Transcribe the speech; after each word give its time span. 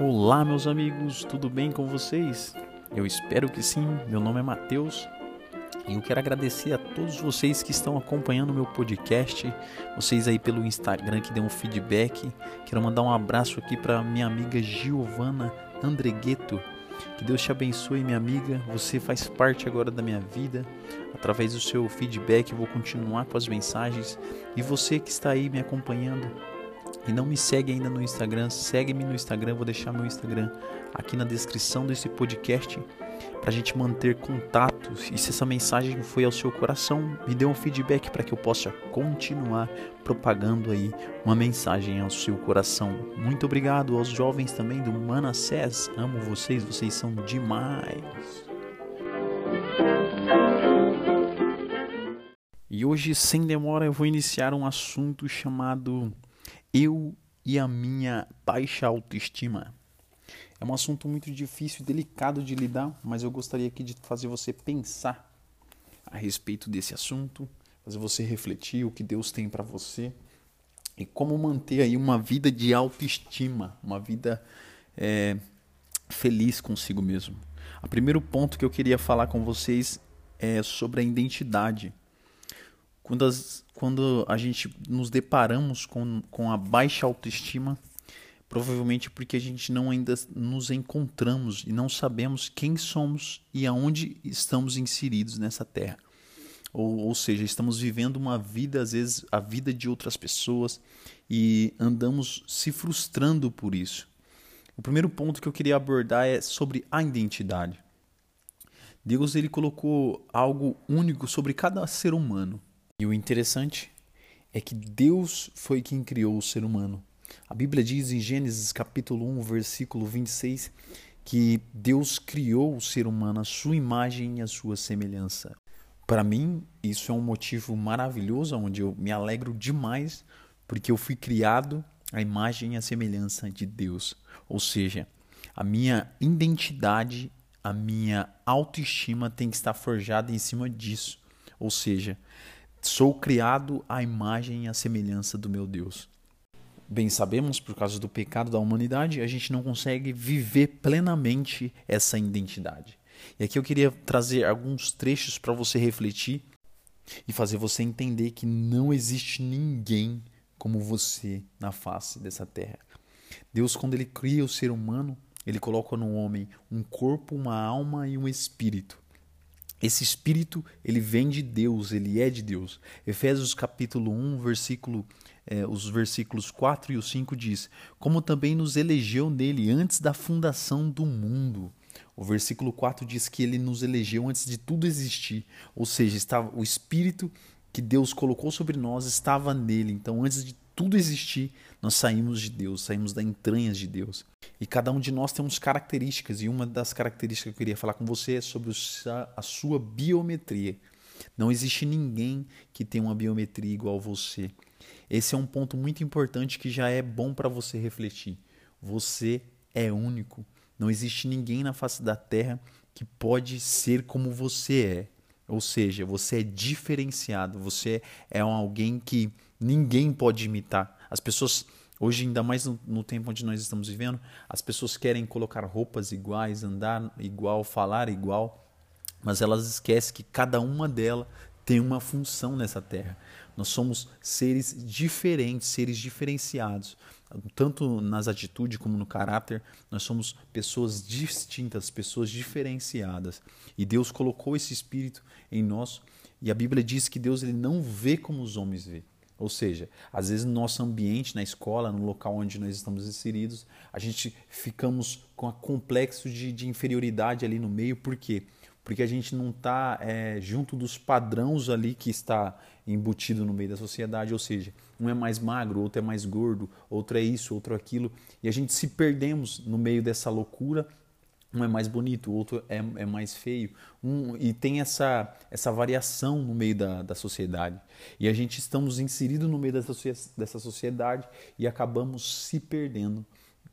Olá, 0.00 0.46
meus 0.46 0.66
amigos, 0.66 1.24
tudo 1.24 1.50
bem 1.50 1.70
com 1.70 1.86
vocês? 1.86 2.54
Eu 2.96 3.04
espero 3.04 3.50
que 3.50 3.62
sim. 3.62 3.86
Meu 4.08 4.18
nome 4.18 4.40
é 4.40 4.42
Matheus 4.42 5.06
e 5.86 5.92
eu 5.92 6.00
quero 6.00 6.18
agradecer 6.18 6.72
a 6.72 6.78
todos 6.78 7.20
vocês 7.20 7.62
que 7.62 7.70
estão 7.70 7.98
acompanhando 7.98 8.54
meu 8.54 8.64
podcast, 8.64 9.52
vocês 9.94 10.26
aí 10.26 10.38
pelo 10.38 10.64
Instagram 10.64 11.20
que 11.20 11.34
deu 11.34 11.42
um 11.42 11.50
feedback. 11.50 12.32
Quero 12.64 12.80
mandar 12.80 13.02
um 13.02 13.12
abraço 13.12 13.58
aqui 13.58 13.76
para 13.76 14.02
minha 14.02 14.26
amiga 14.26 14.62
Giovana 14.62 15.52
Andregueto. 15.82 16.58
Que 17.18 17.24
Deus 17.24 17.42
te 17.42 17.52
abençoe, 17.52 18.02
minha 18.02 18.16
amiga. 18.16 18.58
Você 18.72 18.98
faz 18.98 19.28
parte 19.28 19.68
agora 19.68 19.90
da 19.90 20.00
minha 20.00 20.20
vida. 20.20 20.64
Através 21.14 21.52
do 21.52 21.60
seu 21.60 21.86
feedback, 21.90 22.52
eu 22.52 22.56
vou 22.56 22.66
continuar 22.68 23.26
com 23.26 23.36
as 23.36 23.46
mensagens. 23.46 24.18
E 24.56 24.62
você 24.62 24.98
que 24.98 25.10
está 25.10 25.28
aí 25.28 25.50
me 25.50 25.60
acompanhando, 25.60 26.26
e 27.08 27.12
não 27.12 27.24
me 27.24 27.36
segue 27.36 27.72
ainda 27.72 27.88
no 27.88 28.02
Instagram, 28.02 28.50
segue-me 28.50 29.04
no 29.04 29.14
Instagram, 29.14 29.54
vou 29.54 29.64
deixar 29.64 29.92
meu 29.92 30.04
Instagram 30.04 30.50
aqui 30.94 31.16
na 31.16 31.24
descrição 31.24 31.86
desse 31.86 32.08
podcast 32.08 32.78
para 33.40 33.50
a 33.50 33.52
gente 33.52 33.76
manter 33.76 34.16
contato. 34.16 34.92
E 35.12 35.18
se 35.18 35.30
essa 35.30 35.46
mensagem 35.46 36.02
foi 36.02 36.24
ao 36.24 36.32
seu 36.32 36.52
coração, 36.52 37.18
me 37.26 37.34
dê 37.34 37.44
um 37.44 37.54
feedback 37.54 38.10
para 38.10 38.22
que 38.22 38.32
eu 38.32 38.38
possa 38.38 38.70
continuar 38.92 39.68
propagando 40.04 40.70
aí 40.70 40.92
uma 41.24 41.34
mensagem 41.34 42.00
ao 42.00 42.10
seu 42.10 42.36
coração. 42.36 42.90
Muito 43.16 43.46
obrigado 43.46 43.96
aos 43.96 44.08
jovens 44.08 44.52
também 44.52 44.82
do 44.82 44.92
Manassés. 44.92 45.90
Amo 45.96 46.20
vocês, 46.20 46.64
vocês 46.64 46.92
são 46.94 47.14
demais. 47.14 48.50
E 52.70 52.84
hoje, 52.84 53.14
sem 53.14 53.46
demora, 53.46 53.84
eu 53.84 53.92
vou 53.92 54.06
iniciar 54.06 54.54
um 54.54 54.64
assunto 54.64 55.28
chamado 55.28 56.12
eu 56.72 57.14
e 57.44 57.58
a 57.58 57.66
minha 57.66 58.26
baixa 58.44 58.86
autoestima. 58.86 59.74
É 60.60 60.64
um 60.64 60.74
assunto 60.74 61.08
muito 61.08 61.30
difícil 61.30 61.82
e 61.82 61.84
delicado 61.84 62.42
de 62.42 62.54
lidar, 62.54 62.98
mas 63.02 63.22
eu 63.22 63.30
gostaria 63.30 63.68
aqui 63.68 63.82
de 63.82 63.94
fazer 64.02 64.28
você 64.28 64.52
pensar 64.52 65.30
a 66.06 66.18
respeito 66.18 66.68
desse 66.68 66.92
assunto, 66.92 67.48
fazer 67.84 67.98
você 67.98 68.22
refletir 68.22 68.84
o 68.84 68.90
que 68.90 69.02
Deus 69.02 69.32
tem 69.32 69.48
para 69.48 69.62
você 69.62 70.12
e 70.96 71.06
como 71.06 71.36
manter 71.38 71.80
aí 71.80 71.96
uma 71.96 72.18
vida 72.18 72.52
de 72.52 72.74
autoestima, 72.74 73.78
uma 73.82 73.98
vida 73.98 74.42
é, 74.96 75.38
feliz 76.10 76.60
consigo 76.60 77.00
mesmo. 77.00 77.36
O 77.82 77.88
primeiro 77.88 78.20
ponto 78.20 78.58
que 78.58 78.64
eu 78.64 78.70
queria 78.70 78.98
falar 78.98 79.26
com 79.28 79.42
vocês 79.42 79.98
é 80.38 80.62
sobre 80.62 81.00
a 81.00 81.04
identidade. 81.04 81.94
Quando, 83.10 83.24
as, 83.24 83.64
quando 83.74 84.24
a 84.28 84.36
gente 84.36 84.72
nos 84.88 85.10
deparamos 85.10 85.84
com, 85.84 86.22
com 86.30 86.52
a 86.52 86.56
baixa 86.56 87.04
autoestima, 87.04 87.76
provavelmente 88.48 89.10
porque 89.10 89.36
a 89.36 89.40
gente 89.40 89.72
não 89.72 89.90
ainda 89.90 90.14
nos 90.32 90.70
encontramos 90.70 91.64
e 91.66 91.72
não 91.72 91.88
sabemos 91.88 92.48
quem 92.48 92.76
somos 92.76 93.44
e 93.52 93.66
aonde 93.66 94.16
estamos 94.22 94.76
inseridos 94.76 95.38
nessa 95.38 95.64
terra. 95.64 95.98
Ou, 96.72 96.98
ou 96.98 97.12
seja, 97.12 97.42
estamos 97.42 97.80
vivendo 97.80 98.16
uma 98.16 98.38
vida, 98.38 98.80
às 98.80 98.92
vezes, 98.92 99.26
a 99.32 99.40
vida 99.40 99.74
de 99.74 99.88
outras 99.88 100.16
pessoas 100.16 100.80
e 101.28 101.74
andamos 101.80 102.44
se 102.46 102.70
frustrando 102.70 103.50
por 103.50 103.74
isso. 103.74 104.08
O 104.76 104.82
primeiro 104.82 105.08
ponto 105.08 105.42
que 105.42 105.48
eu 105.48 105.52
queria 105.52 105.74
abordar 105.74 106.28
é 106.28 106.40
sobre 106.40 106.84
a 106.88 107.02
identidade. 107.02 107.76
Deus 109.04 109.34
ele 109.34 109.48
colocou 109.48 110.24
algo 110.32 110.76
único 110.88 111.26
sobre 111.26 111.52
cada 111.52 111.84
ser 111.88 112.14
humano. 112.14 112.62
E 113.00 113.06
o 113.06 113.14
interessante 113.14 113.90
é 114.52 114.60
que 114.60 114.74
Deus 114.74 115.50
foi 115.54 115.80
quem 115.80 116.04
criou 116.04 116.36
o 116.36 116.42
ser 116.42 116.66
humano. 116.66 117.02
A 117.48 117.54
Bíblia 117.54 117.82
diz 117.82 118.10
em 118.12 118.20
Gênesis 118.20 118.72
capítulo 118.72 119.26
1, 119.26 119.40
versículo 119.40 120.04
26, 120.04 120.70
que 121.24 121.62
Deus 121.72 122.18
criou 122.18 122.76
o 122.76 122.80
ser 122.80 123.06
humano 123.06 123.40
à 123.40 123.44
sua 123.44 123.74
imagem 123.74 124.40
e 124.40 124.42
à 124.42 124.46
sua 124.46 124.76
semelhança. 124.76 125.56
Para 126.06 126.22
mim, 126.22 126.62
isso 126.82 127.10
é 127.10 127.14
um 127.14 127.22
motivo 127.22 127.74
maravilhoso, 127.74 128.54
onde 128.54 128.82
eu 128.82 128.94
me 128.98 129.10
alegro 129.10 129.54
demais, 129.54 130.22
porque 130.68 130.92
eu 130.92 130.98
fui 130.98 131.16
criado 131.16 131.82
à 132.12 132.20
imagem 132.20 132.74
e 132.74 132.76
à 132.76 132.82
semelhança 132.82 133.50
de 133.50 133.64
Deus. 133.64 134.14
Ou 134.46 134.60
seja, 134.60 135.08
a 135.56 135.64
minha 135.64 136.12
identidade, 136.20 137.32
a 137.64 137.72
minha 137.72 138.28
autoestima 138.44 139.30
tem 139.30 139.48
que 139.48 139.56
estar 139.56 139.72
forjada 139.72 140.30
em 140.30 140.38
cima 140.38 140.68
disso. 140.68 141.18
Ou 141.58 141.70
seja, 141.70 142.18
Sou 142.82 143.12
criado 143.12 143.84
à 143.86 144.02
imagem 144.02 144.64
e 144.64 144.68
à 144.68 144.72
semelhança 144.72 145.36
do 145.36 145.50
meu 145.50 145.66
Deus. 145.66 146.08
Bem 146.88 147.10
sabemos, 147.10 147.60
por 147.60 147.74
causa 147.74 148.00
do 148.00 148.08
pecado 148.08 148.50
da 148.50 148.58
humanidade, 148.58 149.20
a 149.20 149.26
gente 149.26 149.52
não 149.52 149.62
consegue 149.62 150.12
viver 150.12 150.78
plenamente 150.82 151.72
essa 151.86 152.18
identidade. 152.18 152.98
E 153.38 153.44
aqui 153.44 153.58
eu 153.58 153.62
queria 153.62 153.90
trazer 153.90 154.44
alguns 154.44 154.90
trechos 154.90 155.36
para 155.36 155.52
você 155.52 155.78
refletir 155.78 156.42
e 157.28 157.32
fazer 157.32 157.58
você 157.58 157.82
entender 157.82 158.30
que 158.30 158.46
não 158.46 158.92
existe 158.92 159.42
ninguém 159.42 160.22
como 160.56 160.80
você 160.80 161.42
na 161.60 161.72
face 161.72 162.18
dessa 162.18 162.46
terra. 162.46 162.78
Deus, 163.52 163.76
quando 163.76 163.94
Ele 163.94 164.06
cria 164.06 164.44
o 164.44 164.48
ser 164.48 164.70
humano, 164.70 165.16
Ele 165.46 165.60
coloca 165.60 165.96
no 165.98 166.14
homem 166.14 166.48
um 166.70 166.82
corpo, 166.82 167.36
uma 167.36 167.60
alma 167.60 168.08
e 168.08 168.16
um 168.16 168.26
espírito. 168.26 168.99
Esse 169.82 170.04
espírito, 170.04 170.64
ele 170.84 171.00
vem 171.00 171.28
de 171.28 171.42
Deus, 171.42 171.92
ele 171.92 172.20
é 172.20 172.28
de 172.28 172.42
Deus. 172.42 172.78
Efésios 173.06 173.54
capítulo 173.54 174.12
1, 174.12 174.38
versículo, 174.38 175.06
é, 175.46 175.66
os 175.66 175.88
versículos 175.88 176.50
4 176.50 176.92
e 176.92 176.96
o 176.96 177.02
5 177.02 177.34
diz: 177.34 177.70
Como 177.98 178.20
também 178.20 178.54
nos 178.54 178.76
elegeu 178.76 179.30
nele 179.30 179.70
antes 179.70 180.00
da 180.00 180.12
fundação 180.12 180.90
do 180.90 181.06
mundo. 181.06 181.72
O 182.14 182.22
versículo 182.22 182.72
4 182.72 183.06
diz 183.06 183.28
que 183.28 183.42
ele 183.42 183.58
nos 183.58 183.82
elegeu 183.82 184.28
antes 184.28 184.44
de 184.44 184.58
tudo 184.58 184.86
existir. 184.86 185.46
Ou 185.74 185.86
seja, 185.86 186.16
estava 186.16 186.54
o 186.54 186.62
espírito 186.62 187.32
que 187.72 187.80
Deus 187.80 188.12
colocou 188.12 188.50
sobre 188.50 188.76
nós 188.76 189.06
estava 189.06 189.54
nele. 189.54 189.92
Então, 189.92 190.24
antes 190.24 190.44
de 190.44 190.54
tudo 190.74 190.96
existir, 190.96 191.52
nós 191.82 191.94
saímos 191.94 192.40
de 192.40 192.50
Deus, 192.50 192.82
saímos 192.82 193.12
da 193.12 193.22
entranhas 193.22 193.76
de 193.76 193.86
Deus. 193.86 194.24
E 194.60 194.66
cada 194.66 194.92
um 194.92 195.00
de 195.00 195.10
nós 195.10 195.32
temos 195.32 195.58
características, 195.58 196.42
e 196.42 196.48
uma 196.48 196.66
das 196.66 196.92
características 196.92 197.52
que 197.52 197.56
eu 197.56 197.58
queria 197.58 197.76
falar 197.76 197.94
com 197.94 198.04
você 198.04 198.34
é 198.34 198.40
sobre 198.40 198.70
a 199.36 199.42
sua 199.42 199.78
biometria. 199.78 200.76
Não 201.36 201.50
existe 201.50 201.84
ninguém 201.84 202.46
que 202.72 202.84
tenha 202.84 203.04
uma 203.04 203.14
biometria 203.14 203.72
igual 203.72 203.96
a 203.96 204.00
você. 204.00 204.50
Esse 205.08 205.34
é 205.34 205.38
um 205.38 205.46
ponto 205.46 205.76
muito 205.76 206.02
importante 206.02 206.58
que 206.58 206.70
já 206.70 206.88
é 206.88 207.02
bom 207.02 207.34
para 207.34 207.48
você 207.48 207.78
refletir. 207.78 208.38
Você 208.80 209.42
é 209.74 209.92
único. 209.92 210.44
Não 210.78 210.90
existe 210.90 211.28
ninguém 211.28 211.62
na 211.62 211.72
face 211.72 212.02
da 212.02 212.16
terra 212.16 212.60
que 212.94 213.04
pode 213.04 213.60
ser 213.60 214.04
como 214.04 214.30
você 214.30 214.82
é. 214.84 215.19
Ou 215.50 215.60
seja, 215.60 216.06
você 216.06 216.40
é 216.40 216.42
diferenciado, 216.42 217.58
você 217.58 218.00
é 218.30 218.40
alguém 218.40 219.00
que 219.00 219.32
ninguém 219.58 220.12
pode 220.12 220.44
imitar. 220.44 220.96
As 221.10 221.20
pessoas, 221.20 221.66
hoje, 221.98 222.24
ainda 222.24 222.42
mais 222.42 222.66
no, 222.66 222.78
no, 222.86 223.02
tempo 223.02 223.30
onde 223.30 223.44
nós 223.44 223.60
estamos 223.60 223.88
vivendo, 223.88 224.20
as 224.48 224.62
pessoas 224.62 224.96
querem 224.96 225.26
colocar 225.26 225.64
roupas 225.64 226.12
iguais, 226.12 226.62
andar 226.62 227.12
igual, 227.18 227.64
falar 227.64 228.08
igual, 228.08 228.64
mas 229.22 229.42
elas 229.42 229.66
esquecem 229.66 230.14
que 230.14 230.22
cada 230.22 230.60
uma 230.60 230.88
delas 230.88 231.26
tem 231.64 231.80
uma 231.80 232.00
função 232.00 232.56
nessa 232.56 232.80
terra. 232.80 233.16
Nós 233.56 233.68
somos 233.68 234.08
seres 234.20 234.74
diferentes, 234.78 235.68
seres 235.68 235.98
diferenciados, 235.98 236.96
tanto 237.54 238.00
nas 238.00 238.26
atitudes 238.26 238.78
como 238.78 238.96
no 238.96 239.06
caráter. 239.06 239.62
Nós 239.90 240.02
somos 240.02 240.36
pessoas 240.52 241.06
distintas, 241.06 241.90
pessoas 241.90 242.30
diferenciadas. 242.30 243.42
E 243.76 243.84
Deus 243.84 244.10
colocou 244.10 244.56
esse 244.56 244.72
espírito 244.72 245.22
em 245.50 245.62
nós. 245.62 246.00
E 246.42 246.50
a 246.50 246.54
Bíblia 246.54 246.82
diz 246.82 247.08
que 247.08 247.18
Deus 247.18 247.42
ele 247.42 247.52
não 247.52 247.82
vê 247.82 248.16
como 248.16 248.42
os 248.42 248.56
homens 248.56 248.86
vê. 248.86 249.02
Ou 249.40 249.48
seja, 249.48 249.88
às 250.12 250.28
vezes 250.28 250.44
no 250.44 250.52
nosso 250.52 250.82
ambiente, 250.82 251.34
na 251.34 251.42
escola, 251.42 251.90
no 251.90 252.04
local 252.04 252.36
onde 252.36 252.60
nós 252.60 252.76
estamos 252.76 253.08
inseridos, 253.08 253.66
a 253.90 253.98
gente 253.98 254.36
ficamos 254.50 255.24
com 255.34 255.48
um 255.48 255.52
complexo 255.52 256.28
de, 256.28 256.52
de, 256.52 256.68
inferioridade 256.68 257.46
ali 257.46 257.58
no 257.58 257.68
meio. 257.68 257.96
Por 257.96 258.16
quê? 258.16 258.42
Porque 258.84 259.02
a 259.02 259.06
gente 259.06 259.34
não 259.34 259.50
está 259.50 259.98
é, 260.00 260.40
junto 260.40 260.74
dos 260.74 260.96
padrões 260.96 261.68
ali 261.68 261.94
que 261.94 262.10
está 262.10 262.58
embutido 262.86 263.44
no 263.44 263.52
meio 263.52 263.70
da 263.70 263.76
sociedade. 263.76 264.32
Ou 264.32 264.38
seja, 264.38 264.72
um 264.98 265.08
é 265.08 265.14
mais 265.14 265.38
magro, 265.38 265.80
outro 265.80 266.00
é 266.00 266.02
mais 266.02 266.24
gordo, 266.24 266.68
outro 266.88 267.18
é 267.18 267.20
isso, 267.20 267.54
outro 267.54 267.74
é 267.74 267.76
aquilo. 267.76 268.10
E 268.42 268.48
a 268.48 268.52
gente 268.52 268.72
se 268.72 268.88
perdemos 268.88 269.60
no 269.66 269.78
meio 269.78 270.02
dessa 270.02 270.30
loucura 270.30 270.86
um 271.52 271.64
é 271.64 271.68
mais 271.68 271.88
bonito, 271.88 272.30
o 272.30 272.34
outro 272.34 272.62
é, 272.68 272.76
é 272.76 273.06
mais 273.06 273.34
feio. 273.34 273.70
Um, 274.02 274.36
e 274.36 274.52
tem 274.52 274.80
essa, 274.80 275.36
essa 275.50 275.72
variação 275.72 276.38
no 276.38 276.54
meio 276.54 276.76
da, 276.76 277.02
da 277.02 277.14
sociedade. 277.14 277.80
E 278.20 278.28
a 278.28 278.32
gente 278.32 278.58
estamos 278.58 279.00
inseridos 279.00 279.50
no 279.50 279.58
meio 279.58 279.72
dessa, 279.72 279.92
dessa 280.36 280.58
sociedade 280.60 281.28
e 281.58 281.66
acabamos 281.66 282.46
se 282.46 282.60
perdendo 282.60 283.26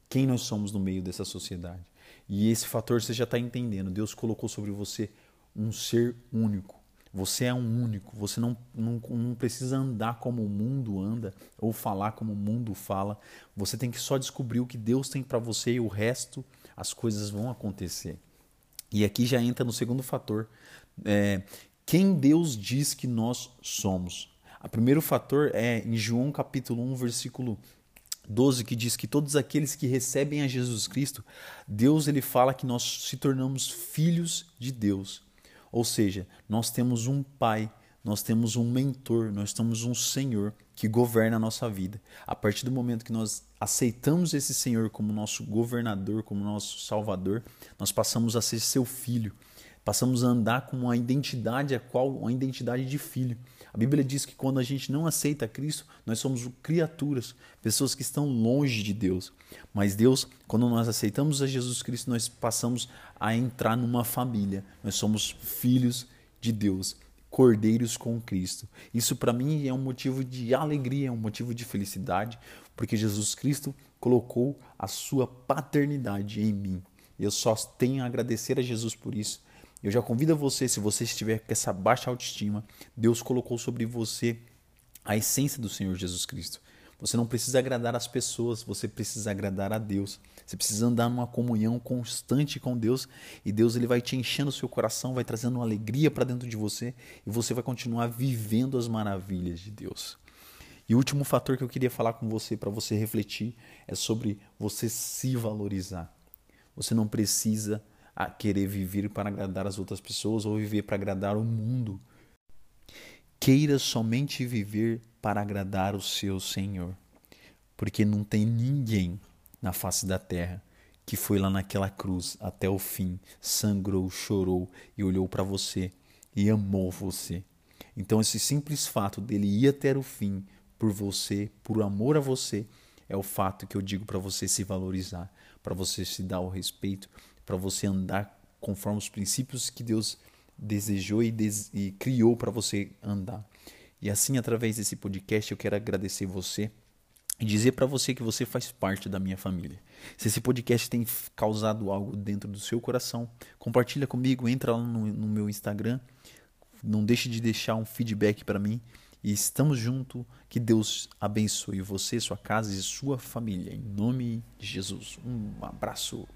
quem 0.10 0.26
nós 0.26 0.42
somos 0.42 0.72
no 0.72 0.80
meio 0.80 1.02
dessa 1.04 1.24
sociedade. 1.24 1.82
E 2.30 2.50
esse 2.52 2.68
fator 2.68 3.02
você 3.02 3.14
já 3.14 3.24
está 3.24 3.38
entendendo. 3.38 3.90
Deus 3.90 4.14
colocou 4.14 4.50
sobre 4.50 4.72
você 4.72 5.10
um 5.56 5.72
ser 5.72 6.16
único. 6.32 6.78
Você 7.14 7.46
é 7.46 7.54
um 7.54 7.84
único, 7.84 8.16
você 8.16 8.40
não, 8.40 8.56
não, 8.76 9.02
não 9.10 9.34
precisa 9.34 9.78
andar 9.78 10.20
como 10.20 10.44
o 10.44 10.50
mundo 10.50 11.00
anda 11.00 11.34
ou 11.58 11.74
falar 11.74 12.12
como 12.12 12.34
o 12.34 12.36
mundo 12.36 12.74
fala. 12.76 13.18
Você 13.56 13.78
tem 13.78 13.90
que 13.90 14.00
só 14.00 14.18
descobrir 14.18 14.60
o 14.60 14.68
que 14.68 14.78
Deus 14.78 15.10
tem 15.10 15.24
para 15.24 15.40
você 15.40 15.74
e 15.74 15.80
o 15.80 15.88
resto, 15.88 16.46
as 16.76 16.94
coisas 16.94 17.30
vão 17.30 17.50
acontecer. 17.50 18.18
E 18.92 19.04
aqui 19.04 19.26
já 19.26 19.42
entra 19.42 19.66
no 19.66 19.74
segundo 19.74 20.04
fator. 20.04 20.48
É, 21.04 21.42
quem 21.86 22.14
Deus 22.14 22.56
diz 22.56 22.94
que 22.94 23.08
nós 23.08 23.50
somos? 23.62 24.30
O 24.64 24.70
primeiro 24.70 25.02
fator 25.02 25.52
é 25.54 25.80
em 25.80 25.96
João 25.96 26.32
capítulo 26.32 26.84
1, 26.84 26.96
versículo 26.96 27.58
12, 28.28 28.64
que 28.64 28.76
diz 28.76 28.96
que 28.96 29.08
todos 29.08 29.36
aqueles 29.36 29.76
que 29.76 29.88
recebem 29.88 30.42
a 30.42 30.48
Jesus 30.48 30.88
Cristo, 30.88 31.24
Deus 31.68 32.08
ele 32.08 32.22
fala 32.22 32.54
que 32.54 32.66
nós 32.66 33.08
se 33.08 33.18
tornamos 33.18 33.70
filhos 33.70 34.48
de 34.60 34.72
Deus. 34.72 35.22
Ou 35.72 35.84
seja, 35.84 36.28
nós 36.48 36.70
temos 36.70 37.08
um 37.08 37.24
pai, 37.24 37.72
nós 38.04 38.22
temos 38.22 38.56
um 38.56 38.70
mentor, 38.70 39.32
nós 39.32 39.54
temos 39.54 39.84
um 39.84 39.94
Senhor 39.94 40.54
que 40.76 40.88
governa 40.88 41.38
a 41.38 41.40
nossa 41.40 41.70
vida. 41.70 42.02
A 42.26 42.36
partir 42.36 42.64
do 42.66 42.72
momento 42.72 43.04
que 43.04 43.12
nós 43.12 43.44
aceitamos 43.60 44.34
esse 44.34 44.54
Senhor 44.54 44.90
como 44.90 45.12
nosso 45.12 45.44
governador, 45.44 46.24
como 46.24 46.44
nosso 46.44 46.80
salvador, 46.80 47.44
nós 47.80 47.92
passamos 47.92 48.36
a 48.36 48.42
ser 48.42 48.60
seu 48.60 48.86
filho. 48.86 49.34
Passamos 49.88 50.22
a 50.22 50.28
andar 50.28 50.68
com 50.68 50.76
uma 50.76 50.98
identidade 50.98 51.74
a 51.74 51.80
qual 51.80 52.14
uma 52.14 52.30
identidade 52.30 52.84
de 52.84 52.98
filho. 52.98 53.38
A 53.74 53.78
Bíblia 53.78 54.04
diz 54.04 54.26
que 54.26 54.36
quando 54.36 54.60
a 54.60 54.64
gente 54.64 54.92
não 54.92 55.08
aceita 55.08 55.48
Cristo, 55.48 55.86
nós 56.06 56.20
somos 56.20 56.46
criaturas, 56.62 57.34
pessoas 57.62 57.96
que 57.96 58.02
estão 58.02 58.26
longe 58.28 58.84
de 58.84 58.94
Deus. 58.94 59.32
Mas 59.74 59.96
Deus, 59.96 60.28
quando 60.46 60.68
nós 60.68 60.90
aceitamos 60.90 61.42
a 61.42 61.48
Jesus 61.48 61.82
Cristo, 61.82 62.10
nós 62.10 62.28
passamos 62.28 62.90
a 63.18 63.34
entrar 63.34 63.78
numa 63.78 64.04
família. 64.04 64.62
Nós 64.84 64.96
somos 64.96 65.34
filhos 65.40 66.06
de 66.42 66.52
Deus, 66.52 66.98
cordeiros 67.30 67.96
com 67.96 68.20
Cristo. 68.20 68.68
Isso 68.94 69.16
para 69.16 69.32
mim 69.32 69.70
é 69.70 69.74
um 69.74 69.82
motivo 69.82 70.22
de 70.22 70.54
alegria, 70.54 71.08
é 71.08 71.12
um 71.12 71.16
motivo 71.16 71.56
de 71.56 71.64
felicidade, 71.64 72.38
porque 72.76 72.98
Jesus 72.98 73.34
Cristo 73.34 73.74
colocou 74.02 74.60
a 74.78 74.86
sua 74.86 75.26
paternidade 75.26 76.42
em 76.42 76.52
mim. 76.52 76.84
Eu 77.18 77.32
só 77.32 77.56
tenho 77.56 78.04
a 78.04 78.06
agradecer 78.06 78.60
a 78.60 78.62
Jesus 78.62 78.94
por 78.94 79.16
isso. 79.16 79.47
Eu 79.84 79.92
já 79.92 80.02
convido 80.02 80.36
você, 80.36 80.68
se 80.68 80.80
você 80.80 81.04
estiver 81.04 81.40
com 81.40 81.52
essa 81.52 81.72
baixa 81.72 82.10
autoestima, 82.10 82.64
Deus 82.96 83.22
colocou 83.22 83.58
sobre 83.58 83.86
você 83.86 84.38
a 85.06 85.16
essência 85.16 85.62
do 85.62 85.70
Senhor 85.70 85.96
Jesus 85.96 86.26
Cristo. 86.26 86.60
Você 87.00 87.16
não 87.16 87.28
precisa 87.28 87.60
agradar 87.60 87.96
as 87.96 88.08
pessoas, 88.08 88.64
você 88.64 88.88
precisa 88.88 89.30
agradar 89.30 89.72
a 89.72 89.78
Deus. 89.78 90.20
Você 90.46 90.58
precisa 90.58 90.88
andar 90.88 91.08
numa 91.10 91.28
comunhão 91.28 91.78
constante 91.78 92.60
com 92.60 92.76
Deus 92.76 93.08
e 93.46 93.52
Deus 93.52 93.76
ele 93.76 93.86
vai 93.86 94.02
te 94.02 94.16
enchendo 94.16 94.50
o 94.50 94.54
seu 94.54 94.68
coração, 94.68 95.14
vai 95.14 95.24
trazendo 95.24 95.56
uma 95.56 95.64
alegria 95.64 96.10
para 96.10 96.24
dentro 96.24 96.50
de 96.50 96.58
você 96.58 96.96
e 97.26 97.30
você 97.30 97.54
vai 97.54 97.64
continuar 97.64 98.08
vivendo 98.08 98.78
as 98.78 98.88
maravilhas 98.88 99.60
de 99.60 99.70
Deus. 99.70 100.18
E 100.90 100.96
o 100.96 100.98
último 100.98 101.24
fator 101.24 101.56
que 101.56 101.64
eu 101.64 101.70
queria 101.70 101.92
falar 101.92 102.14
com 102.14 102.28
você 102.30 102.58
para 102.58 102.70
você 102.70 102.96
refletir 102.96 103.56
é 103.88 103.94
sobre 103.94 104.40
você 104.58 104.90
se 104.90 105.36
valorizar. 105.36 106.12
Você 106.76 106.96
não 106.96 107.08
precisa 107.08 107.84
a 108.20 108.32
querer 108.32 108.66
viver 108.66 109.08
para 109.12 109.30
agradar 109.30 109.68
as 109.68 109.78
outras 109.78 110.02
pessoas 110.02 110.44
ou 110.44 110.58
viver 110.58 110.82
para 110.82 110.96
agradar 110.96 111.38
o 111.38 111.44
mundo. 111.44 112.02
Queira 113.40 113.78
somente 113.78 114.44
viver 114.44 115.00
para 115.22 115.40
agradar 115.40 115.96
o 115.96 116.02
seu 116.02 116.40
Senhor, 116.40 116.98
porque 117.78 118.04
não 118.04 118.24
tem 118.24 118.44
ninguém 118.44 119.22
na 119.62 119.72
face 119.72 120.08
da 120.08 120.18
terra 120.18 120.64
que 121.06 121.16
foi 121.16 121.38
lá 121.38 121.48
naquela 121.48 121.92
cruz 121.92 122.36
até 122.40 122.68
o 122.68 122.80
fim, 122.80 123.20
sangrou, 123.40 124.10
chorou 124.10 124.68
e 124.98 125.04
olhou 125.04 125.30
para 125.30 125.44
você 125.44 125.92
e 126.36 126.50
amou 126.50 126.90
você. 126.90 127.44
Então, 127.96 128.20
esse 128.20 128.40
simples 128.40 128.88
fato 128.88 129.22
dele 129.22 129.48
ir 129.48 129.68
até 129.68 129.96
o 129.96 130.02
fim 130.02 130.44
por 130.78 130.92
você, 130.92 131.52
por 131.64 131.84
amor 131.84 132.18
a 132.18 132.20
você, 132.20 132.66
é 133.08 133.16
o 133.16 133.22
fato 133.22 133.68
que 133.68 133.78
eu 133.78 133.82
digo 133.82 134.06
para 134.06 134.18
você 134.18 134.48
se 134.48 134.64
valorizar, 134.64 135.32
para 135.62 135.76
você 135.76 136.04
se 136.04 136.24
dar 136.24 136.40
o 136.40 136.50
respeito, 136.50 137.08
para 137.48 137.56
você 137.56 137.88
andar 137.88 138.38
conforme 138.60 138.98
os 138.98 139.08
princípios 139.08 139.70
que 139.70 139.82
Deus 139.82 140.18
desejou 140.58 141.24
e, 141.24 141.32
des 141.32 141.72
e 141.74 141.92
criou 141.92 142.36
para 142.36 142.52
você 142.52 142.92
andar. 143.02 143.48
E 144.02 144.10
assim, 144.10 144.38
através 144.38 144.76
desse 144.76 144.98
podcast, 144.98 145.50
eu 145.50 145.58
quero 145.58 145.76
agradecer 145.76 146.26
você 146.26 146.70
e 147.40 147.46
dizer 147.46 147.72
para 147.72 147.86
você 147.86 148.14
que 148.14 148.22
você 148.22 148.46
faz 148.46 148.70
parte 148.72 149.08
da 149.08 149.18
minha 149.18 149.38
família. 149.38 149.80
Se 150.18 150.28
esse 150.28 150.42
podcast 150.42 150.90
tem 150.90 151.06
causado 151.36 151.90
algo 151.90 152.18
dentro 152.18 152.52
do 152.52 152.60
seu 152.60 152.82
coração, 152.82 153.30
compartilha 153.58 154.06
comigo, 154.06 154.50
entra 154.50 154.76
lá 154.76 154.84
no, 154.84 155.08
no 155.08 155.28
meu 155.28 155.50
Instagram, 155.50 156.02
não 156.84 157.06
deixe 157.06 157.30
de 157.30 157.40
deixar 157.40 157.76
um 157.76 157.86
feedback 157.86 158.44
para 158.44 158.60
mim 158.60 158.82
e 159.24 159.32
estamos 159.32 159.80
juntos. 159.80 160.26
Que 160.50 160.60
Deus 160.60 161.08
abençoe 161.20 161.82
você, 161.82 162.20
sua 162.20 162.38
casa 162.38 162.74
e 162.74 162.82
sua 162.82 163.18
família. 163.18 163.74
Em 163.74 163.80
nome 163.80 164.44
de 164.60 164.68
Jesus. 164.68 165.18
Um 165.26 165.64
abraço. 165.64 166.28